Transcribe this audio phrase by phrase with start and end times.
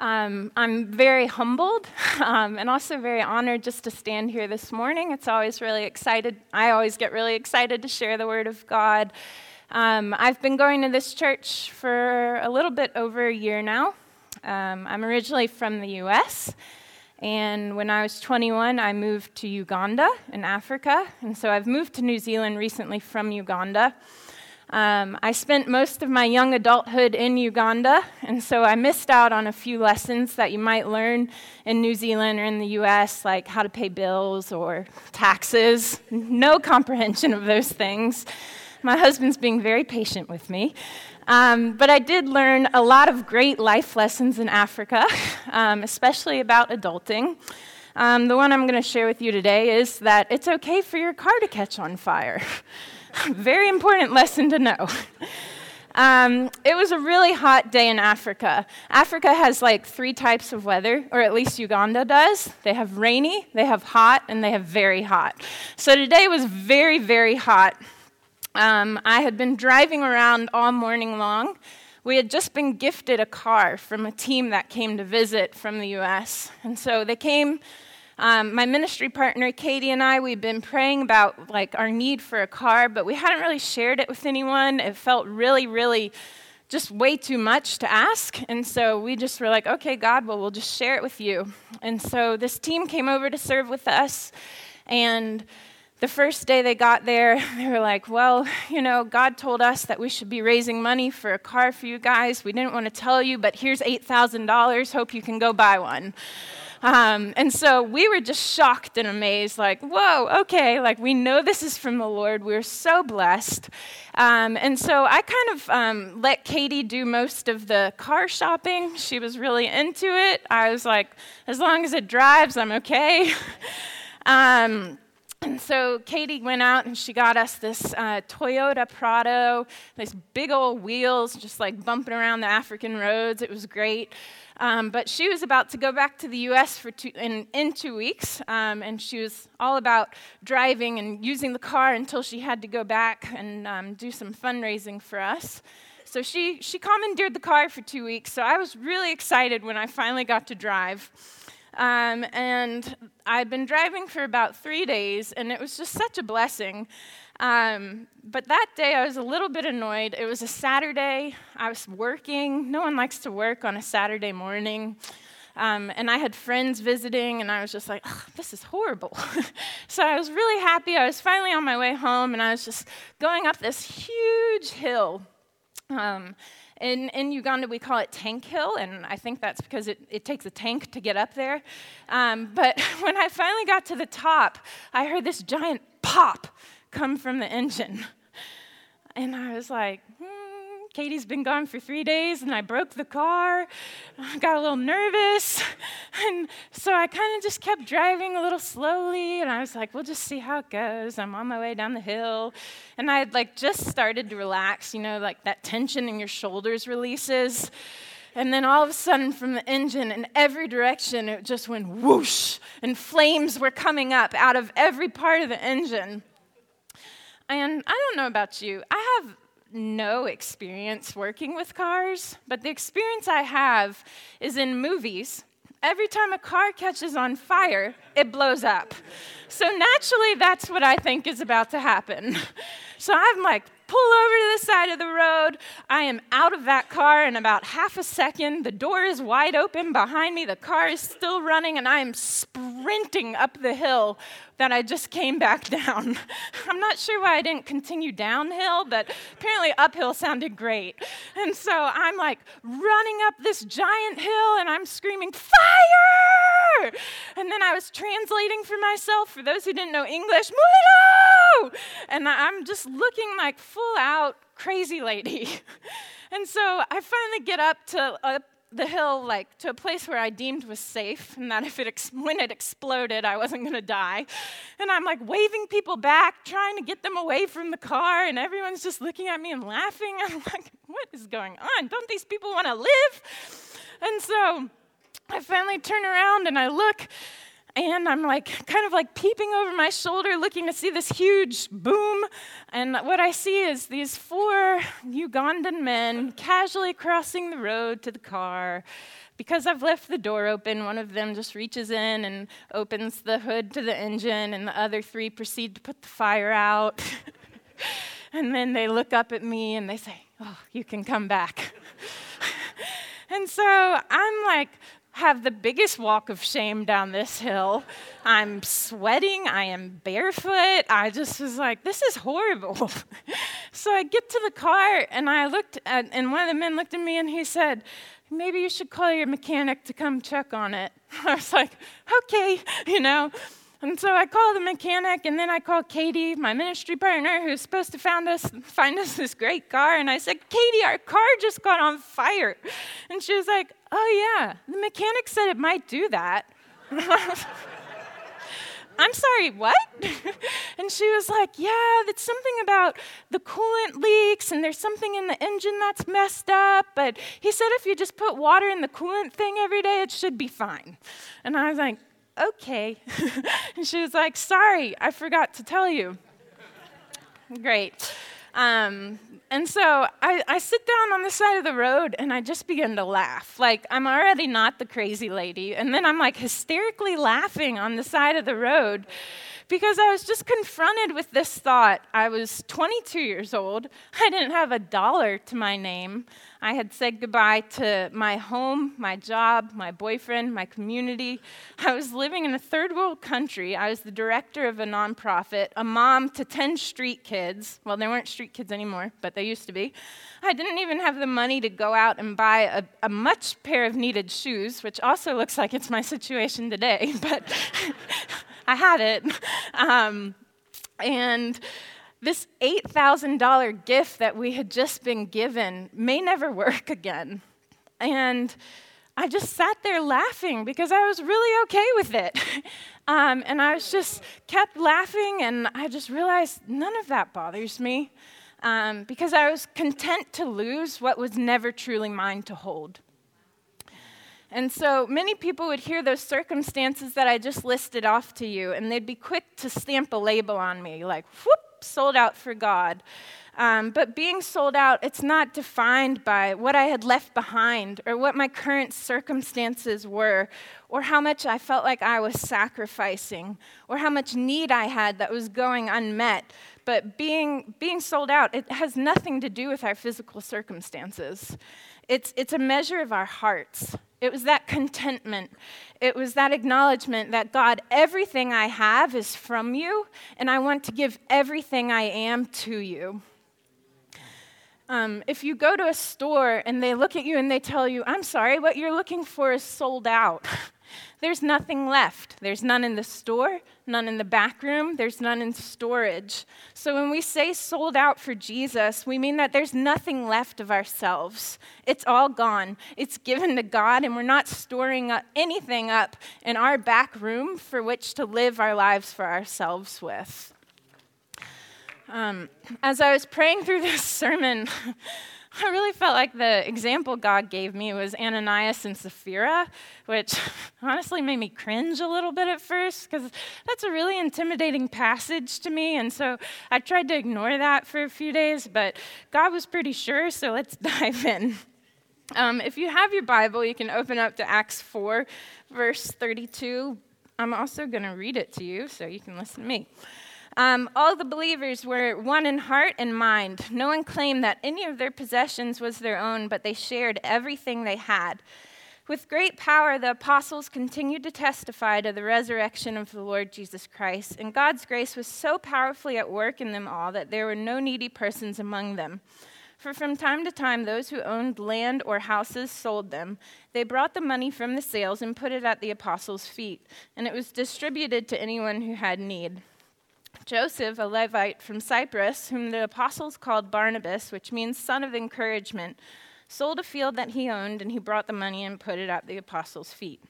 [0.00, 1.86] Um, I'm very humbled
[2.24, 5.12] um, and also very honored just to stand here this morning.
[5.12, 6.36] It's always really excited.
[6.54, 9.12] I always get really excited to share the Word of God.
[9.70, 13.92] Um, I've been going to this church for a little bit over a year now.
[14.42, 16.54] Um, I'm originally from the U.S.
[17.18, 21.06] And when I was 21, I moved to Uganda in Africa.
[21.20, 23.94] And so I've moved to New Zealand recently from Uganda.
[24.72, 29.32] Um, I spent most of my young adulthood in Uganda, and so I missed out
[29.32, 31.28] on a few lessons that you might learn
[31.64, 36.00] in New Zealand or in the US, like how to pay bills or taxes.
[36.10, 38.26] No comprehension of those things.
[38.84, 40.74] My husband's being very patient with me.
[41.26, 45.04] Um, but I did learn a lot of great life lessons in Africa,
[45.50, 47.36] um, especially about adulting.
[48.00, 50.96] Um, the one I'm going to share with you today is that it's okay for
[50.96, 52.40] your car to catch on fire.
[53.28, 54.88] Very important lesson to know.
[55.94, 58.64] Um, it was a really hot day in Africa.
[58.88, 62.48] Africa has like three types of weather, or at least Uganda does.
[62.62, 65.38] They have rainy, they have hot, and they have very hot.
[65.76, 67.76] So today was very, very hot.
[68.54, 71.58] Um, I had been driving around all morning long.
[72.02, 75.80] We had just been gifted a car from a team that came to visit from
[75.80, 76.50] the US.
[76.64, 77.60] And so they came
[78.20, 82.42] um, my ministry partner, Katie, and I, we've been praying about like our need for
[82.42, 84.78] a car, but we hadn't really shared it with anyone.
[84.78, 86.12] It felt really, really
[86.68, 88.38] just way too much to ask.
[88.46, 91.50] And so we just were like, okay, God, well, we'll just share it with you.
[91.80, 94.32] And so this team came over to serve with us.
[94.86, 95.42] And
[96.00, 99.84] the first day they got there, they were like, Well, you know, God told us
[99.84, 102.44] that we should be raising money for a car for you guys.
[102.44, 104.92] We didn't want to tell you, but here's $8,000.
[104.92, 106.14] Hope you can go buy one.
[106.82, 111.42] Um, and so we were just shocked and amazed, like, whoa, okay, like we know
[111.42, 112.42] this is from the Lord.
[112.42, 113.68] We're so blessed.
[114.14, 118.96] Um, and so I kind of um, let Katie do most of the car shopping.
[118.96, 120.40] She was really into it.
[120.50, 121.10] I was like,
[121.46, 123.32] as long as it drives, I'm okay.
[125.42, 130.50] And so Katie went out and she got us this uh, Toyota Prado, these big
[130.50, 133.40] old wheels, just like bumping around the African roads.
[133.40, 134.12] It was great.
[134.58, 136.76] Um, but she was about to go back to the U.S.
[136.76, 140.14] for two, in, in two weeks, um, and she was all about
[140.44, 144.34] driving and using the car until she had to go back and um, do some
[144.34, 145.62] fundraising for us.
[146.04, 148.32] So she, she commandeered the car for two weeks.
[148.32, 151.10] So I was really excited when I finally got to drive.
[151.80, 156.22] Um, and I'd been driving for about three days, and it was just such a
[156.22, 156.86] blessing.
[157.40, 160.14] Um, but that day I was a little bit annoyed.
[160.18, 161.34] It was a Saturday.
[161.56, 162.70] I was working.
[162.70, 164.96] No one likes to work on a Saturday morning.
[165.56, 168.04] Um, and I had friends visiting, and I was just like,
[168.36, 169.16] this is horrible.
[169.88, 170.96] so I was really happy.
[170.96, 174.68] I was finally on my way home, and I was just going up this huge
[174.68, 175.22] hill.
[175.88, 176.36] Um,
[176.80, 180.24] in, in Uganda, we call it Tank Hill, and I think that's because it, it
[180.24, 181.62] takes a tank to get up there.
[182.08, 184.58] Um, but when I finally got to the top,
[184.92, 186.48] I heard this giant pop
[186.90, 188.06] come from the engine.
[189.14, 190.49] And I was like, hmm
[190.92, 193.68] Katie's been gone for three days and I broke the car.
[194.18, 195.62] I got a little nervous.
[196.26, 199.40] And so I kind of just kept driving a little slowly.
[199.40, 201.18] And I was like, we'll just see how it goes.
[201.18, 202.52] I'm on my way down the hill.
[202.98, 206.28] And I had like just started to relax, you know, like that tension in your
[206.28, 207.70] shoulders releases.
[208.34, 211.88] And then all of a sudden, from the engine in every direction, it just went
[211.88, 216.22] whoosh, and flames were coming up out of every part of the engine.
[217.48, 219.36] And I don't know about you, I have
[219.72, 224.04] no experience working with cars, but the experience I have
[224.40, 225.44] is in movies.
[225.82, 228.94] Every time a car catches on fire, it blows up.
[229.48, 232.36] So naturally, that's what I think is about to happen.
[233.00, 235.56] So I'm like, pull over to the side of the road.
[235.88, 238.62] I am out of that car in about half a second.
[238.62, 240.44] The door is wide open behind me.
[240.44, 244.18] The car is still running, and I am sprinting up the hill
[244.60, 246.18] that I just came back down.
[246.68, 250.96] I'm not sure why I didn't continue downhill, but apparently uphill sounded great.
[251.34, 256.92] And so I'm like running up this giant hill and I'm screaming, Fire!
[257.38, 261.74] And then I was translating for myself, for those who didn't know English, Mulino!
[262.10, 265.48] And I'm just looking like full out crazy lady.
[266.32, 270.18] And so I finally get up to up the hill like to a place where
[270.18, 273.74] I deemed was safe, and that if it ex- when it exploded, I wasn't going
[273.74, 274.26] to die.
[274.78, 278.38] And I'm like waving people back, trying to get them away from the car, and
[278.38, 280.16] everyone's just looking at me and laughing.
[280.24, 281.88] I'm like, what is going on?
[281.88, 283.78] Don't these people want to live?
[284.02, 284.70] And so
[285.28, 287.08] I finally turn around and I look,
[287.76, 291.70] and I'm like, kind of like peeping over my shoulder, looking to see this huge
[291.70, 292.24] boom.
[292.72, 298.18] And what I see is these four Ugandan men casually crossing the road to the
[298.18, 298.84] car,
[299.36, 303.38] because I've left the door open, one of them just reaches in and opens the
[303.38, 307.02] hood to the engine, and the other three proceed to put the fire out.
[308.32, 311.74] and then they look up at me and they say, Oh, you can come back.
[313.30, 314.70] and so I'm like,
[315.12, 317.82] have the biggest walk of shame down this hill.
[318.24, 319.46] I'm sweating.
[319.48, 320.84] I am barefoot.
[320.88, 322.90] I just was like, this is horrible.
[323.72, 326.76] so I get to the car and I looked at, and one of the men
[326.76, 327.82] looked at me and he said,
[328.30, 330.92] maybe you should call your mechanic to come check on it.
[331.26, 331.72] I was like,
[332.24, 333.30] okay, you know.
[333.82, 337.62] And so I call the mechanic, and then I call Katie, my ministry partner, who's
[337.62, 339.96] supposed to find us, find us this great car.
[339.96, 342.58] And I said, Katie, our car just got on fire.
[343.08, 346.44] And she was like, Oh, yeah, the mechanic said it might do that.
[348.98, 349.74] I'm sorry, what?
[350.78, 352.98] and she was like, Yeah, that's something about
[353.30, 356.84] the coolant leaks, and there's something in the engine that's messed up.
[356.94, 360.10] But he said if you just put water in the coolant thing every day, it
[360.10, 360.98] should be fine.
[361.44, 361.96] And I was like,
[362.40, 362.96] Okay.
[363.76, 366.18] and she was like, Sorry, I forgot to tell you.
[367.62, 368.12] Great.
[368.54, 369.18] Um,
[369.50, 372.66] and so I, I, sit down on the side of the road and I just
[372.66, 373.58] begin to laugh.
[373.60, 375.74] Like, I'm already not the crazy lady.
[375.74, 379.06] And then I'm like hysterically laughing on the side of the road
[379.68, 382.02] because I was just confronted with this thought.
[382.12, 383.86] I was 22 years old,
[384.20, 386.26] I didn't have a dollar to my name.
[386.62, 391.40] I had said goodbye to my home, my job, my boyfriend, my community.
[391.78, 393.74] I was living in a third world country.
[393.74, 397.80] I was the director of a nonprofit, a mom to 10 street kids.
[397.84, 399.94] Well, they weren't street kids anymore, but they used to be.
[400.42, 403.86] I didn't even have the money to go out and buy a, a much pair
[403.86, 407.42] of needed shoes, which also looks like it's my situation today, but
[408.66, 409.24] I had it.
[409.72, 410.34] Um,
[410.98, 411.58] and
[412.20, 417.42] this $8,000 gift that we had just been given may never work again.
[417.98, 418.54] And
[419.16, 422.38] I just sat there laughing because I was really okay with it.
[423.08, 427.80] Um, and I was just kept laughing, and I just realized none of that bothers
[427.80, 428.12] me
[428.62, 433.00] um, because I was content to lose what was never truly mine to hold.
[434.52, 438.72] And so many people would hear those circumstances that I just listed off to you,
[438.72, 442.54] and they'd be quick to stamp a label on me, like, whoop, sold out for
[442.54, 443.02] God.
[443.58, 448.16] Um, but being sold out, it's not defined by what I had left behind or
[448.16, 450.48] what my current circumstances were
[450.88, 455.18] or how much I felt like I was sacrificing or how much need I had
[455.18, 456.52] that was going unmet.
[456.84, 461.58] But being, being sold out, it has nothing to do with our physical circumstances.
[462.08, 463.94] It's, it's a measure of our hearts.
[464.20, 465.52] It was that contentment.
[466.00, 470.06] It was that acknowledgement that God, everything I have is from you,
[470.38, 473.20] and I want to give everything I am to you.
[474.88, 477.86] Um, if you go to a store and they look at you and they tell
[477.86, 480.46] you, I'm sorry, what you're looking for is sold out.
[481.20, 482.36] There's nothing left.
[482.40, 486.44] There's none in the store, none in the back room, there's none in storage.
[486.74, 490.70] So when we say sold out for Jesus, we mean that there's nothing left of
[490.70, 491.58] ourselves.
[491.86, 492.76] It's all gone.
[492.96, 497.56] It's given to God, and we're not storing up anything up in our back room
[497.56, 500.54] for which to live our lives for ourselves with.
[502.08, 502.48] Um,
[502.82, 504.66] as I was praying through this sermon,
[505.62, 509.66] I really felt like the example God gave me was Ananias and Sapphira,
[510.06, 510.34] which
[510.82, 513.30] honestly made me cringe a little bit at first because
[513.66, 515.96] that's a really intimidating passage to me.
[515.96, 516.38] And so
[516.70, 518.96] I tried to ignore that for a few days, but
[519.30, 521.56] God was pretty sure, so let's dive in.
[522.36, 525.26] Um, if you have your Bible, you can open up to Acts 4,
[525.70, 526.96] verse 32.
[527.38, 529.86] I'm also going to read it to you so you can listen to me.
[530.56, 533.70] Um, all the believers were one in heart and mind.
[533.70, 537.84] No one claimed that any of their possessions was their own, but they shared everything
[537.84, 538.42] they had.
[539.10, 543.86] With great power, the apostles continued to testify to the resurrection of the Lord Jesus
[543.86, 547.56] Christ, and God's grace was so powerfully at work in them all that there were
[547.56, 549.20] no needy persons among them.
[549.78, 553.38] For from time to time, those who owned land or houses sold them.
[553.72, 557.26] They brought the money from the sales and put it at the apostles' feet, and
[557.26, 559.62] it was distributed to anyone who had need.
[560.50, 565.96] Joseph, a Levite from Cyprus, whom the apostles called Barnabas, which means son of encouragement,
[566.48, 569.28] sold a field that he owned, and he brought the money and put it at
[569.28, 570.20] the apostles' feet.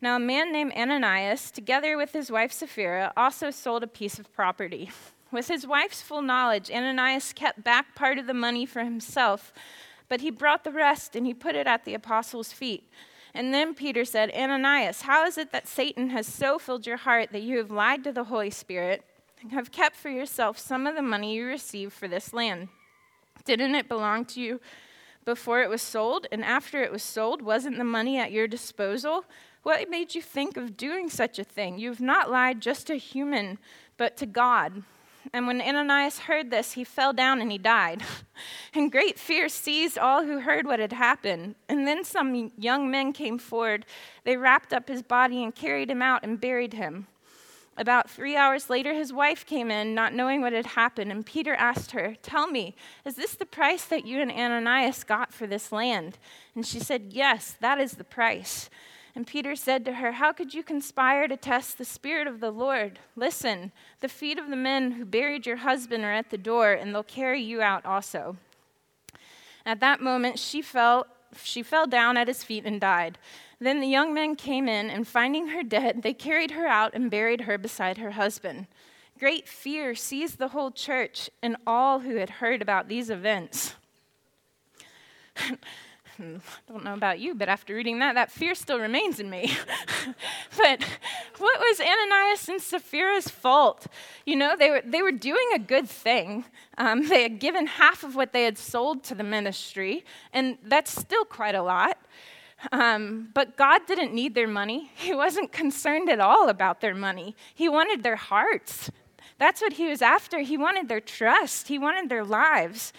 [0.00, 4.32] Now, a man named Ananias, together with his wife Sapphira, also sold a piece of
[4.32, 4.90] property.
[5.30, 9.52] With his wife's full knowledge, Ananias kept back part of the money for himself,
[10.08, 12.88] but he brought the rest and he put it at the apostles' feet.
[13.32, 17.30] And then Peter said, Ananias, how is it that Satan has so filled your heart
[17.32, 19.04] that you have lied to the Holy Spirit?
[19.50, 22.68] Have kept for yourself some of the money you received for this land.
[23.44, 24.60] Didn't it belong to you
[25.24, 27.42] before it was sold and after it was sold?
[27.42, 29.24] Wasn't the money at your disposal?
[29.62, 31.78] What made you think of doing such a thing?
[31.78, 33.58] You have not lied just to human,
[33.96, 34.82] but to God.
[35.32, 38.02] And when Ananias heard this, he fell down and he died.
[38.74, 41.54] and great fear seized all who heard what had happened.
[41.68, 43.86] And then some young men came forward.
[44.24, 47.06] They wrapped up his body and carried him out and buried him.
[47.76, 51.54] About three hours later, his wife came in, not knowing what had happened, and Peter
[51.54, 55.72] asked her, Tell me, is this the price that you and Ananias got for this
[55.72, 56.18] land?
[56.54, 58.70] And she said, Yes, that is the price.
[59.16, 62.50] And Peter said to her, How could you conspire to test the Spirit of the
[62.50, 63.00] Lord?
[63.16, 66.94] Listen, the feet of the men who buried your husband are at the door, and
[66.94, 68.36] they'll carry you out also.
[69.66, 71.06] At that moment, she fell,
[71.42, 73.18] she fell down at his feet and died.
[73.64, 77.10] Then the young men came in, and finding her dead, they carried her out and
[77.10, 78.66] buried her beside her husband.
[79.18, 83.74] Great fear seized the whole church and all who had heard about these events.
[85.38, 85.56] I
[86.68, 89.50] don't know about you, but after reading that, that fear still remains in me.
[90.58, 90.84] but
[91.38, 93.86] what was Ananias and Sapphira's fault?
[94.26, 96.44] You know, they were, they were doing a good thing.
[96.76, 100.04] Um, they had given half of what they had sold to the ministry,
[100.34, 101.96] and that's still quite a lot.
[102.72, 104.90] Um, but God didn't need their money.
[104.96, 107.36] He wasn't concerned at all about their money.
[107.54, 108.90] He wanted their hearts.
[109.38, 110.40] That's what he was after.
[110.40, 112.92] He wanted their trust, he wanted their lives.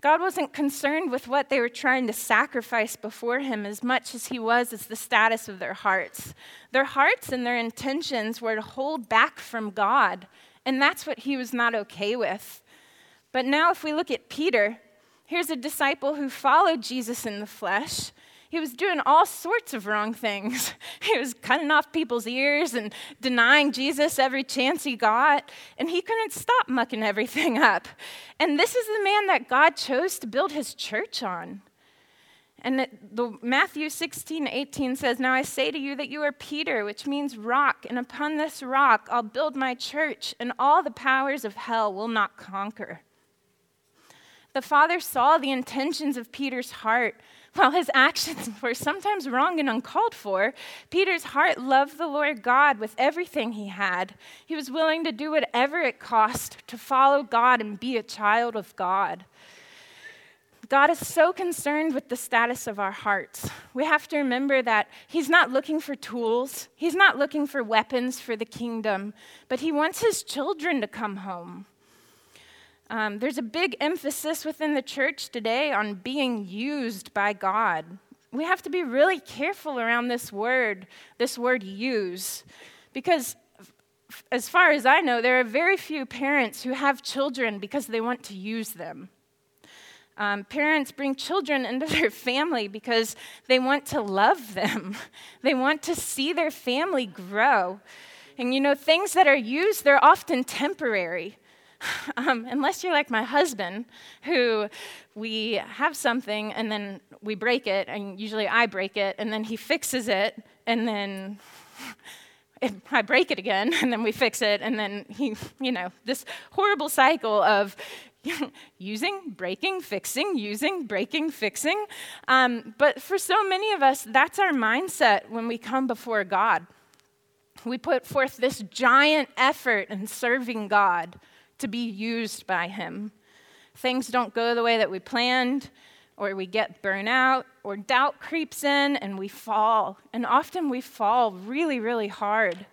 [0.00, 4.26] God wasn't concerned with what they were trying to sacrifice before Him as much as
[4.26, 6.32] He was as the status of their hearts.
[6.72, 10.26] Their hearts and their intentions were to hold back from God,
[10.64, 12.62] and that's what He was not okay with.
[13.32, 14.78] But now, if we look at Peter,
[15.26, 18.10] here's a disciple who followed Jesus in the flesh,
[18.50, 20.74] he was doing all sorts of wrong things.
[21.00, 26.02] He was cutting off people's ears and denying Jesus every chance he got, and he
[26.02, 27.88] couldn't stop mucking everything up.
[28.38, 31.62] And this is the man that God chose to build his church on.
[32.62, 36.84] And the, Matthew 16, 18 says, Now I say to you that you are Peter,
[36.84, 41.44] which means rock, and upon this rock I'll build my church, and all the powers
[41.44, 43.00] of hell will not conquer.
[44.52, 47.20] The Father saw the intentions of Peter's heart
[47.60, 50.54] while his actions were sometimes wrong and uncalled for,
[50.88, 54.14] Peter's heart loved the Lord God with everything he had.
[54.46, 58.56] He was willing to do whatever it cost to follow God and be a child
[58.56, 59.26] of God.
[60.70, 63.50] God is so concerned with the status of our hearts.
[63.74, 68.20] We have to remember that He's not looking for tools, He's not looking for weapons
[68.20, 69.12] for the kingdom,
[69.48, 71.66] but He wants His children to come home.
[72.90, 77.84] Um, there's a big emphasis within the church today on being used by God.
[78.32, 82.42] We have to be really careful around this word, this word use,
[82.92, 83.36] because
[84.32, 88.00] as far as I know, there are very few parents who have children because they
[88.00, 89.08] want to use them.
[90.16, 93.14] Um, parents bring children into their family because
[93.46, 94.96] they want to love them.
[95.42, 97.80] They want to see their family grow.
[98.36, 101.38] And you know, things that are used, they're often temporary.
[102.16, 103.86] Um, unless you're like my husband,
[104.22, 104.68] who
[105.14, 109.44] we have something and then we break it, and usually I break it, and then
[109.44, 111.38] he fixes it, and then
[112.90, 116.24] I break it again, and then we fix it, and then he, you know, this
[116.52, 117.76] horrible cycle of
[118.78, 121.86] using, breaking, fixing, using, breaking, fixing.
[122.28, 126.66] Um, but for so many of us, that's our mindset when we come before God.
[127.64, 131.18] We put forth this giant effort in serving God
[131.60, 133.12] to be used by Him.
[133.76, 135.70] Things don't go the way that we planned,
[136.16, 139.98] or we get burnout, or doubt creeps in and we fall.
[140.12, 142.66] And often we fall really, really hard.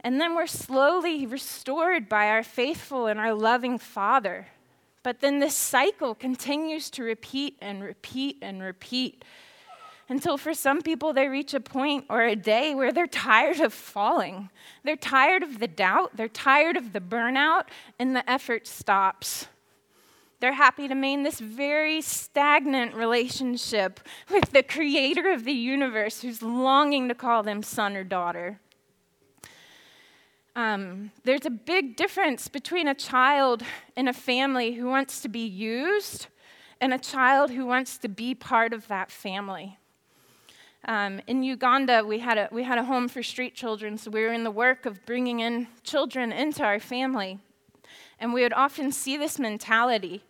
[0.00, 4.46] And then we're slowly restored by our faithful and our loving Father.
[5.02, 9.24] But then this cycle continues to repeat and repeat and repeat
[10.08, 13.72] until for some people they reach a point or a day where they're tired of
[13.72, 14.50] falling.
[14.84, 17.64] They're tired of the doubt, they're tired of the burnout,
[17.98, 19.48] and the effort stops.
[20.38, 26.42] They're happy to maintain this very stagnant relationship with the creator of the universe who's
[26.42, 28.60] longing to call them son or daughter.
[30.54, 33.62] Um, there's a big difference between a child
[33.96, 36.28] in a family who wants to be used
[36.80, 39.78] and a child who wants to be part of that family.
[40.84, 44.22] Um, in Uganda, we had, a, we had a home for street children, so we
[44.22, 47.38] were in the work of bringing in children into our family.
[48.20, 50.22] And we would often see this mentality.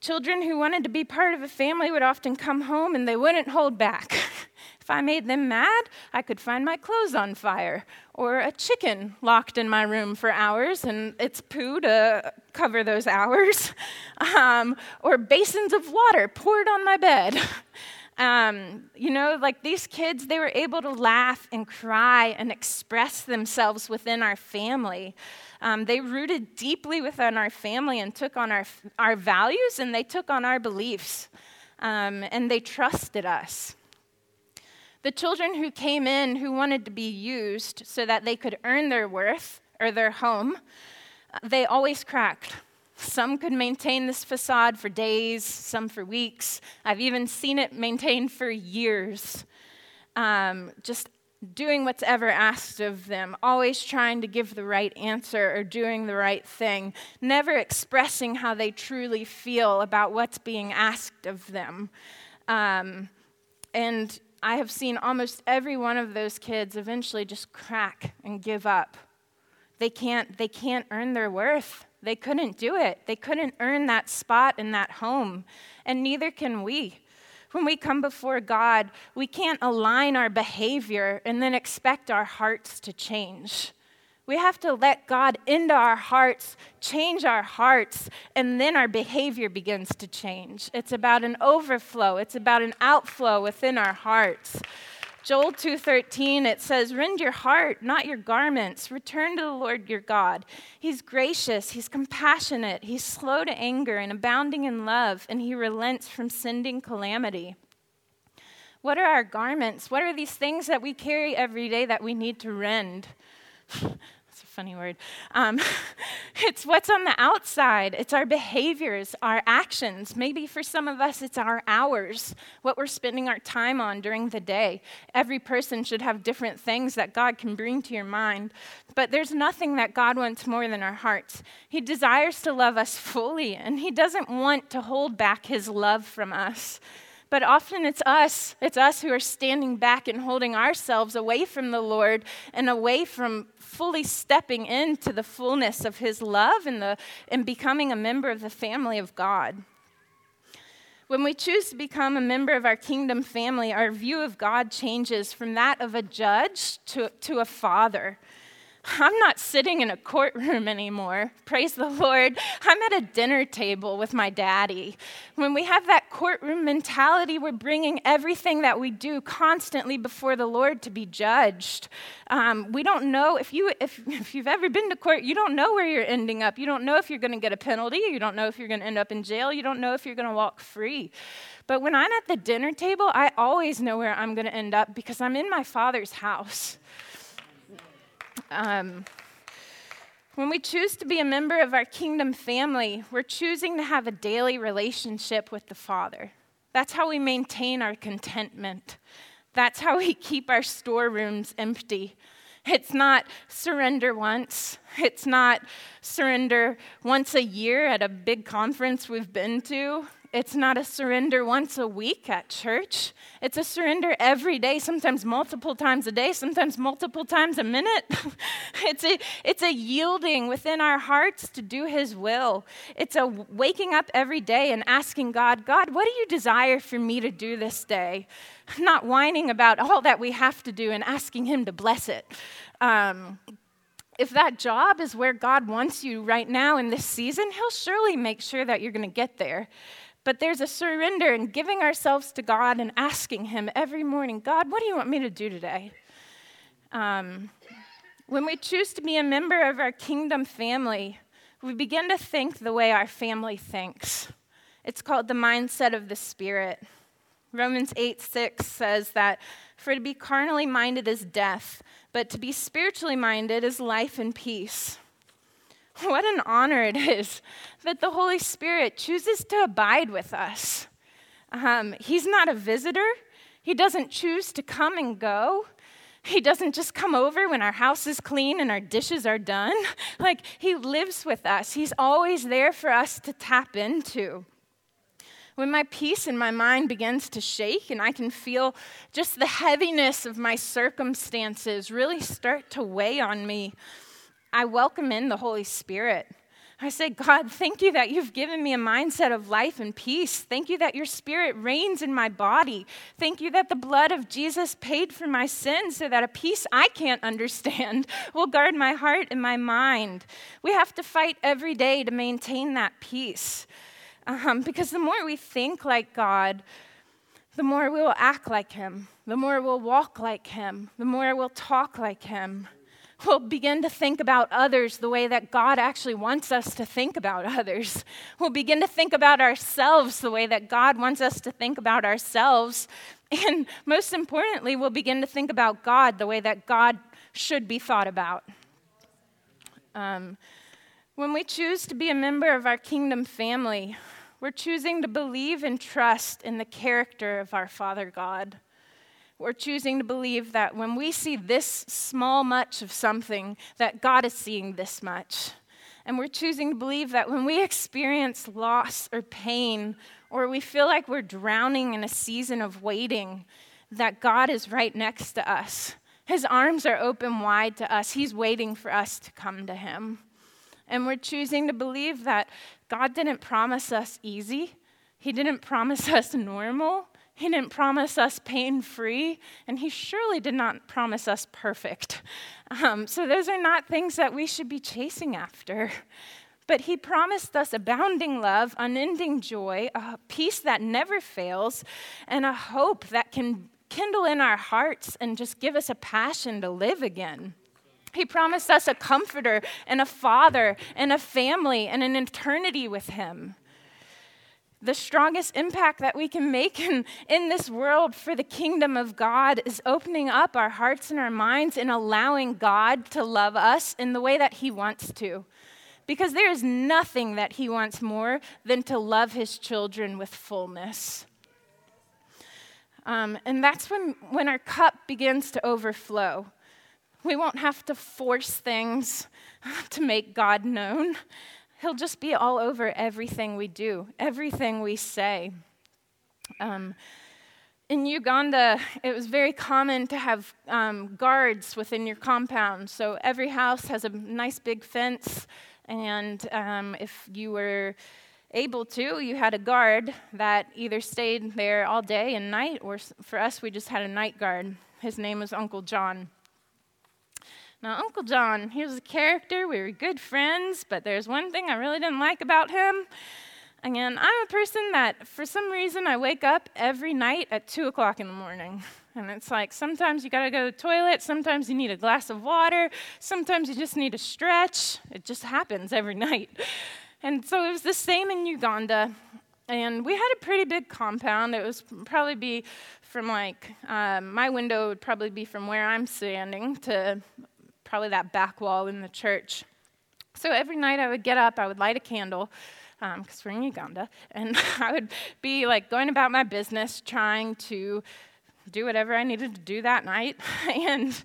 [0.00, 3.16] Children who wanted to be part of a family would often come home and they
[3.16, 4.16] wouldn't hold back.
[4.82, 9.14] If I made them mad, I could find my clothes on fire, or a chicken
[9.22, 13.72] locked in my room for hours and its poo to cover those hours,
[14.36, 17.36] um, or basins of water poured on my bed.
[18.18, 23.22] Um, you know, like these kids, they were able to laugh and cry and express
[23.22, 25.14] themselves within our family.
[25.60, 28.64] Um, they rooted deeply within our family and took on our,
[28.98, 31.28] our values and they took on our beliefs.
[31.78, 33.74] Um, and they trusted us.
[35.02, 38.88] The children who came in who wanted to be used so that they could earn
[38.88, 40.58] their worth or their home,
[41.42, 42.54] they always cracked.
[42.96, 46.60] Some could maintain this facade for days, some for weeks.
[46.84, 49.44] I've even seen it maintained for years.
[50.14, 51.08] Um, just
[51.54, 56.06] doing what's ever asked of them, always trying to give the right answer or doing
[56.06, 61.90] the right thing, never expressing how they truly feel about what's being asked of them.
[62.46, 63.08] Um,
[63.74, 68.66] and I have seen almost every one of those kids eventually just crack and give
[68.66, 68.96] up.
[69.78, 71.86] They can't, they can't earn their worth.
[72.02, 73.00] They couldn't do it.
[73.06, 75.44] They couldn't earn that spot in that home,
[75.86, 76.98] and neither can we.
[77.52, 82.80] When we come before God, we can't align our behavior and then expect our hearts
[82.80, 83.72] to change.
[84.24, 89.48] We have to let God into our hearts, change our hearts, and then our behavior
[89.48, 90.70] begins to change.
[90.72, 94.60] It's about an overflow, it's about an outflow within our hearts.
[95.22, 98.90] Joel 2:13 it says rend your heart not your garments.
[98.90, 100.44] Return to the Lord your God.
[100.80, 106.08] He's gracious he's compassionate he's slow to anger and abounding in love and he relents
[106.08, 107.54] from sending calamity.
[108.80, 109.92] What are our garments?
[109.92, 113.06] What are these things that we carry every day that we need to rend
[114.52, 114.96] funny word.
[115.30, 115.58] Um,
[116.36, 120.14] it's what's on the outside, it's our behaviors, our actions.
[120.14, 124.28] Maybe for some of us, it's our hours, what we're spending our time on during
[124.28, 124.82] the day.
[125.14, 128.52] Every person should have different things that God can bring to your mind.
[128.94, 131.42] But there's nothing that God wants more than our hearts.
[131.66, 136.04] He desires to love us fully, and He doesn't want to hold back His love
[136.04, 136.78] from us.
[137.32, 138.56] But often it's us.
[138.60, 143.06] It's us who are standing back and holding ourselves away from the Lord and away
[143.06, 148.30] from fully stepping into the fullness of His love and, the, and becoming a member
[148.30, 149.62] of the family of God.
[151.06, 154.70] When we choose to become a member of our kingdom family, our view of God
[154.70, 158.18] changes from that of a judge to, to a father.
[158.84, 161.32] I'm not sitting in a courtroom anymore.
[161.44, 162.36] Praise the Lord.
[162.62, 164.96] I'm at a dinner table with my daddy.
[165.36, 170.46] When we have that courtroom mentality, we're bringing everything that we do constantly before the
[170.46, 171.88] Lord to be judged.
[172.28, 175.54] Um, we don't know if, you, if, if you've ever been to court, you don't
[175.54, 176.58] know where you're ending up.
[176.58, 177.98] You don't know if you're going to get a penalty.
[177.98, 179.52] You don't know if you're going to end up in jail.
[179.52, 181.12] You don't know if you're going to walk free.
[181.68, 184.74] But when I'm at the dinner table, I always know where I'm going to end
[184.74, 186.78] up because I'm in my father's house.
[188.50, 189.04] Um,
[190.34, 194.06] when we choose to be a member of our kingdom family, we're choosing to have
[194.06, 196.32] a daily relationship with the Father.
[196.72, 198.96] That's how we maintain our contentment.
[199.52, 202.16] That's how we keep our storerooms empty.
[202.64, 204.78] It's not surrender once.
[204.96, 205.62] It's not
[206.00, 210.06] surrender once a year at a big conference we've been to.
[210.32, 213.12] It's not a surrender once a week at church.
[213.42, 218.04] It's a surrender every day, sometimes multiple times a day, sometimes multiple times a minute.
[218.76, 222.64] it's, a, it's a yielding within our hearts to do His will.
[222.96, 226.98] It's a waking up every day and asking God, God, what do you desire for
[226.98, 228.26] me to do this day?
[228.78, 232.26] Not whining about all that we have to do and asking Him to bless it.
[232.80, 233.38] Um,
[234.18, 238.16] if that job is where God wants you right now in this season, He'll surely
[238.16, 239.68] make sure that you're going to get there.
[240.24, 244.70] But there's a surrender and giving ourselves to God and asking Him every morning, God,
[244.70, 245.92] what do you want me to do today?
[246.92, 247.50] Um,
[248.26, 251.18] when we choose to be a member of our kingdom family,
[251.62, 254.28] we begin to think the way our family thinks.
[254.84, 256.82] It's called the mindset of the Spirit.
[257.52, 259.38] Romans 8 6 says that
[259.76, 261.82] for to be carnally minded is death,
[262.12, 264.98] but to be spiritually minded is life and peace.
[266.06, 267.42] What an honor it is
[267.84, 270.88] that the Holy Spirit chooses to abide with us.
[271.52, 273.06] Um, he's not a visitor,
[273.62, 275.66] He doesn't choose to come and go.
[276.24, 279.74] He doesn't just come over when our house is clean and our dishes are done.
[280.18, 281.72] Like, He lives with us.
[281.72, 284.44] He's always there for us to tap into.
[285.54, 288.74] When my peace in my mind begins to shake and I can feel
[289.12, 293.74] just the heaviness of my circumstances really start to weigh on me,
[294.52, 296.26] I welcome in the Holy Spirit.
[296.78, 300.40] I say, God, thank you that you've given me a mindset of life and peace.
[300.40, 302.86] Thank you that your spirit reigns in my body.
[303.18, 306.66] Thank you that the blood of Jesus paid for my sins so that a peace
[306.72, 310.26] I can't understand will guard my heart and my mind.
[310.60, 313.66] We have to fight every day to maintain that peace.
[314.26, 316.62] Um, because the more we think like God,
[317.56, 321.34] the more we will act like Him, the more we'll walk like Him, the more
[321.36, 322.66] we'll talk like Him
[323.26, 327.16] we'll begin to think about others the way that God actually wants us to think
[327.16, 328.04] about others.
[328.38, 332.04] We'll begin to think about ourselves the way that God wants us to think about
[332.04, 332.88] ourselves.
[333.30, 336.98] And most importantly, we'll begin to think about God the way that God
[337.32, 338.44] should be thought about.
[339.94, 340.36] Um,
[341.14, 343.96] when we choose to be a member of our kingdom family,
[344.40, 348.58] we're choosing to believe and trust in the character of our Father God
[349.38, 354.24] we're choosing to believe that when we see this small much of something, that God
[354.24, 355.50] is seeing this much.
[356.04, 359.96] And we're choosing to believe that when we experience loss or pain,
[360.30, 363.44] or we feel like we're drowning in a season of waiting,
[363.90, 365.94] that God is right next to us.
[366.24, 368.12] His arms are open wide to us.
[368.12, 370.20] He's waiting for us to come to Him.
[370.88, 372.48] And we're choosing to believe that
[372.88, 374.74] God didn't promise us easy,
[375.18, 380.54] He didn't promise us normal, he didn't promise us pain free, and He surely did
[380.54, 382.22] not promise us perfect.
[382.82, 385.90] Um, so, those are not things that we should be chasing after.
[386.66, 391.84] But He promised us abounding love, unending joy, a peace that never fails,
[392.28, 396.60] and a hope that can kindle in our hearts and just give us a passion
[396.60, 397.54] to live again.
[398.14, 403.10] He promised us a comforter and a father and a family and an eternity with
[403.10, 403.56] Him
[404.82, 409.14] the strongest impact that we can make in, in this world for the kingdom of
[409.14, 413.94] God is opening up our hearts and our minds and allowing God to love us
[413.98, 415.44] in the way that He wants to.
[416.06, 421.26] Because there is nothing that He wants more than to love His children with fullness.
[423.06, 426.46] Um, and that's when, when our cup begins to overflow.
[427.24, 429.28] We won't have to force things
[429.90, 431.14] to make God known.
[431.82, 435.50] He'll just be all over everything we do, everything we say.
[436.60, 436.94] Um,
[437.88, 442.88] in Uganda, it was very common to have um, guards within your compound.
[442.88, 445.48] So every house has a nice big fence,
[445.86, 447.96] and um, if you were
[448.52, 452.98] able to, you had a guard that either stayed there all day and night, or
[453.22, 454.76] for us, we just had a night guard.
[455.00, 456.28] His name was Uncle John.
[457.82, 459.66] Now, Uncle John, he was a character.
[459.66, 463.06] We were good friends, but there's one thing I really didn't like about him.
[463.82, 467.88] Again, I'm a person that, for some reason, I wake up every night at 2
[467.88, 468.82] o'clock in the morning.
[469.14, 472.30] And it's like sometimes you gotta go to the toilet, sometimes you need a glass
[472.30, 472.88] of water,
[473.20, 475.00] sometimes you just need a stretch.
[475.10, 476.48] It just happens every night.
[477.22, 479.14] And so it was the same in Uganda.
[479.68, 481.54] And we had a pretty big compound.
[481.54, 482.64] It was probably be
[483.02, 487.20] from like, um, my window would probably be from where I'm standing to
[487.92, 489.64] probably that back wall in the church.
[490.32, 492.50] So every night I would get up, I would light a candle,
[492.98, 495.08] because um, we're in Uganda, and I would
[495.42, 498.02] be like going about my business, trying to
[498.70, 500.38] do whatever I needed to do that night.
[500.74, 501.22] and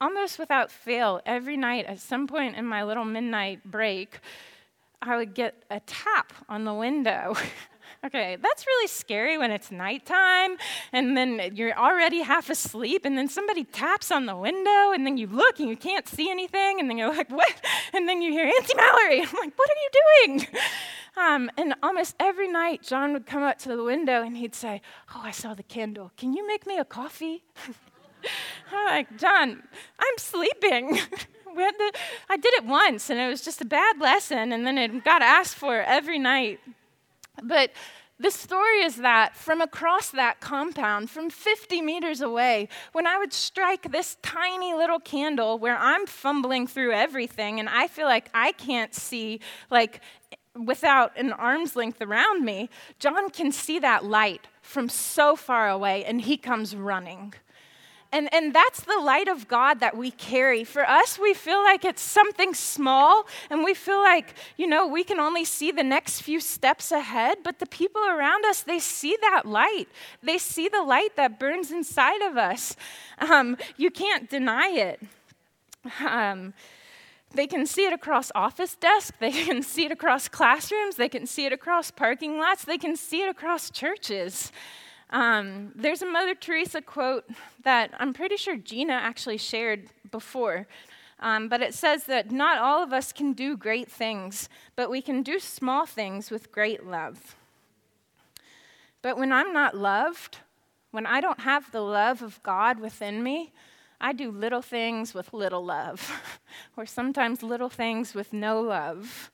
[0.00, 4.20] almost without fail, every night at some point in my little midnight break,
[5.02, 7.34] I would get a tap on the window.
[8.04, 10.56] Okay, that's really scary when it's nighttime
[10.90, 15.18] and then you're already half asleep and then somebody taps on the window and then
[15.18, 17.52] you look and you can't see anything and then you're like, what?
[17.92, 19.20] And then you hear Auntie Mallory.
[19.20, 20.46] I'm like, what are you doing?
[21.16, 24.80] Um, and almost every night, John would come up to the window and he'd say,
[25.14, 26.12] Oh, I saw the candle.
[26.16, 27.42] Can you make me a coffee?
[28.72, 29.62] I'm like, John,
[29.98, 30.98] I'm sleeping.
[31.56, 31.92] to,
[32.28, 35.20] I did it once and it was just a bad lesson, and then it got
[35.20, 36.60] asked for every night.
[37.42, 37.72] But
[38.18, 43.32] the story is that from across that compound, from 50 meters away, when I would
[43.32, 48.52] strike this tiny little candle where I'm fumbling through everything and I feel like I
[48.52, 50.02] can't see, like,
[50.54, 56.04] without an arm's length around me, John can see that light from so far away
[56.04, 57.32] and he comes running.
[58.12, 60.64] And, and that's the light of God that we carry.
[60.64, 65.04] For us, we feel like it's something small, and we feel like, you know, we
[65.04, 67.38] can only see the next few steps ahead.
[67.44, 69.86] But the people around us, they see that light.
[70.22, 72.74] They see the light that burns inside of us.
[73.18, 75.00] Um, you can't deny it.
[76.04, 76.52] Um,
[77.32, 81.26] they can see it across office desks, they can see it across classrooms, they can
[81.26, 84.50] see it across parking lots, they can see it across churches.
[85.10, 87.28] Um, there's a Mother Teresa quote
[87.64, 90.66] that I'm pretty sure Gina actually shared before.
[91.18, 95.02] Um, but it says that not all of us can do great things, but we
[95.02, 97.36] can do small things with great love.
[99.02, 100.38] But when I'm not loved,
[100.92, 103.52] when I don't have the love of God within me,
[104.00, 106.10] I do little things with little love,
[106.76, 109.30] or sometimes little things with no love.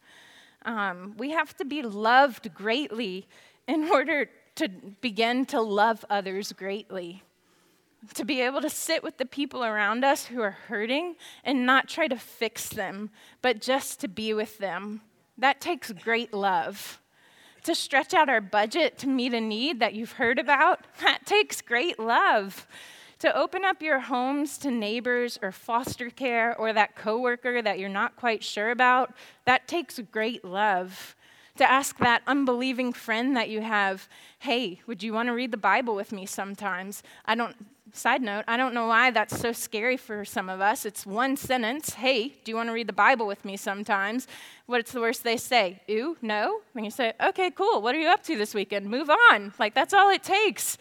[0.64, 3.28] Um, we have to be loved greatly
[3.68, 4.68] in order to
[5.00, 7.22] begin to love others greatly.
[8.14, 11.88] To be able to sit with the people around us who are hurting and not
[11.88, 13.10] try to fix them,
[13.42, 15.00] but just to be with them.
[15.38, 17.00] That takes great love.
[17.64, 21.60] To stretch out our budget to meet a need that you've heard about, that takes
[21.60, 22.66] great love
[23.18, 27.88] to open up your homes to neighbors or foster care or that coworker that you're
[27.88, 29.14] not quite sure about,
[29.46, 31.15] that takes great love.
[31.56, 34.08] To ask that unbelieving friend that you have,
[34.40, 37.02] hey, would you want to read the Bible with me sometimes?
[37.24, 37.56] I don't,
[37.92, 40.84] side note, I don't know why that's so scary for some of us.
[40.84, 44.28] It's one sentence, hey, do you want to read the Bible with me sometimes?
[44.66, 45.80] What's the worst they say?
[45.88, 46.60] Ooh, no?
[46.74, 48.90] And you say, okay, cool, what are you up to this weekend?
[48.90, 49.54] Move on.
[49.58, 50.76] Like, that's all it takes.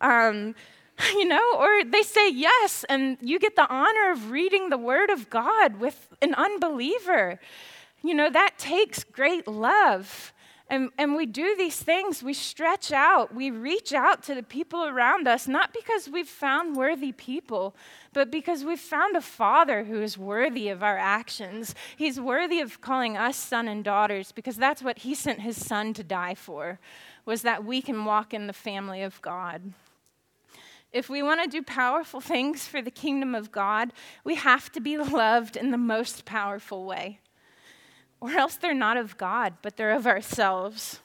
[0.00, 0.54] Um,
[1.14, 5.10] you know, or they say yes, and you get the honor of reading the Word
[5.10, 7.40] of God with an unbeliever.
[8.02, 10.32] You know, that takes great love.
[10.72, 14.84] And, and we do these things, we stretch out, we reach out to the people
[14.86, 17.76] around us, not because we've found worthy people,
[18.14, 21.74] but because we've found a father who is worthy of our actions.
[21.94, 25.92] He's worthy of calling us son and daughters because that's what he sent his son
[25.92, 26.78] to die for,
[27.26, 29.74] was that we can walk in the family of God.
[30.90, 33.92] If we want to do powerful things for the kingdom of God,
[34.24, 37.18] we have to be loved in the most powerful way.
[38.22, 41.00] Or else they're not of God, but they're of ourselves.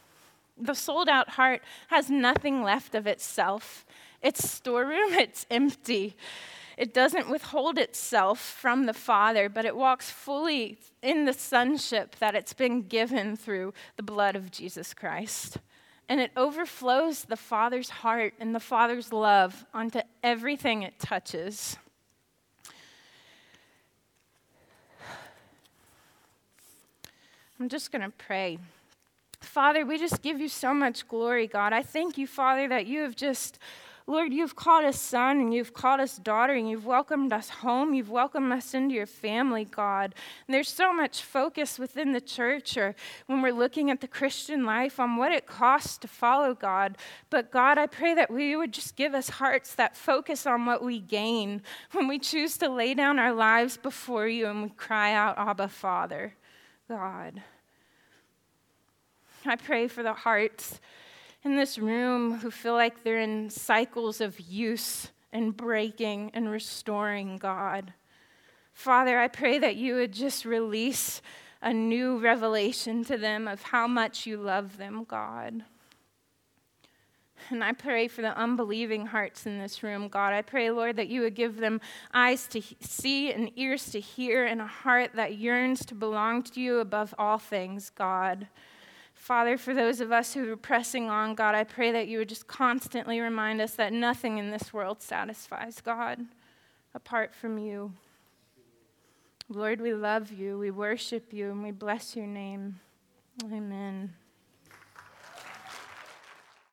[0.56, 3.88] The sold out heart has nothing left of itself.
[4.21, 6.15] Its storeroom, it's empty.
[6.77, 12.36] It doesn't withhold itself from the Father, but it walks fully in the sonship that
[12.36, 15.58] it's been given through the blood of Jesus Christ
[16.10, 21.77] and it overflows the Father's heart and the Father's love onto everything it touches.
[27.59, 28.59] I'm just going to pray.
[29.41, 31.73] Father, we just give you so much glory, God.
[31.73, 33.59] I thank you, Father, that you have just
[34.09, 37.93] Lord, you've called us son and you've called us daughter and you've welcomed us home.
[37.93, 40.15] You've welcomed us into your family, God.
[40.47, 44.65] And there's so much focus within the church or when we're looking at the Christian
[44.65, 46.97] life on what it costs to follow God.
[47.29, 50.81] But God, I pray that we would just give us hearts that focus on what
[50.81, 55.11] we gain when we choose to lay down our lives before you and we cry
[55.11, 56.33] out, Abba, Father,
[56.89, 57.41] God.
[59.45, 60.80] I pray for the hearts
[61.43, 67.38] in this room who feel like they're in cycles of use and breaking and restoring
[67.38, 67.93] God.
[68.73, 71.21] Father, I pray that you would just release
[71.62, 75.63] a new revelation to them of how much you love them, God.
[77.50, 80.34] And I pray for the unbelieving hearts in this room, God.
[80.34, 81.80] I pray, Lord, that you would give them
[82.13, 86.60] eyes to see and ears to hear and a heart that yearns to belong to
[86.60, 88.47] you above all things, God.
[89.13, 92.30] Father, for those of us who are pressing on, God, I pray that you would
[92.30, 96.19] just constantly remind us that nothing in this world satisfies, God,
[96.93, 97.93] apart from you.
[99.50, 102.80] Lord, we love you, we worship you, and we bless your name.
[103.45, 104.13] Amen.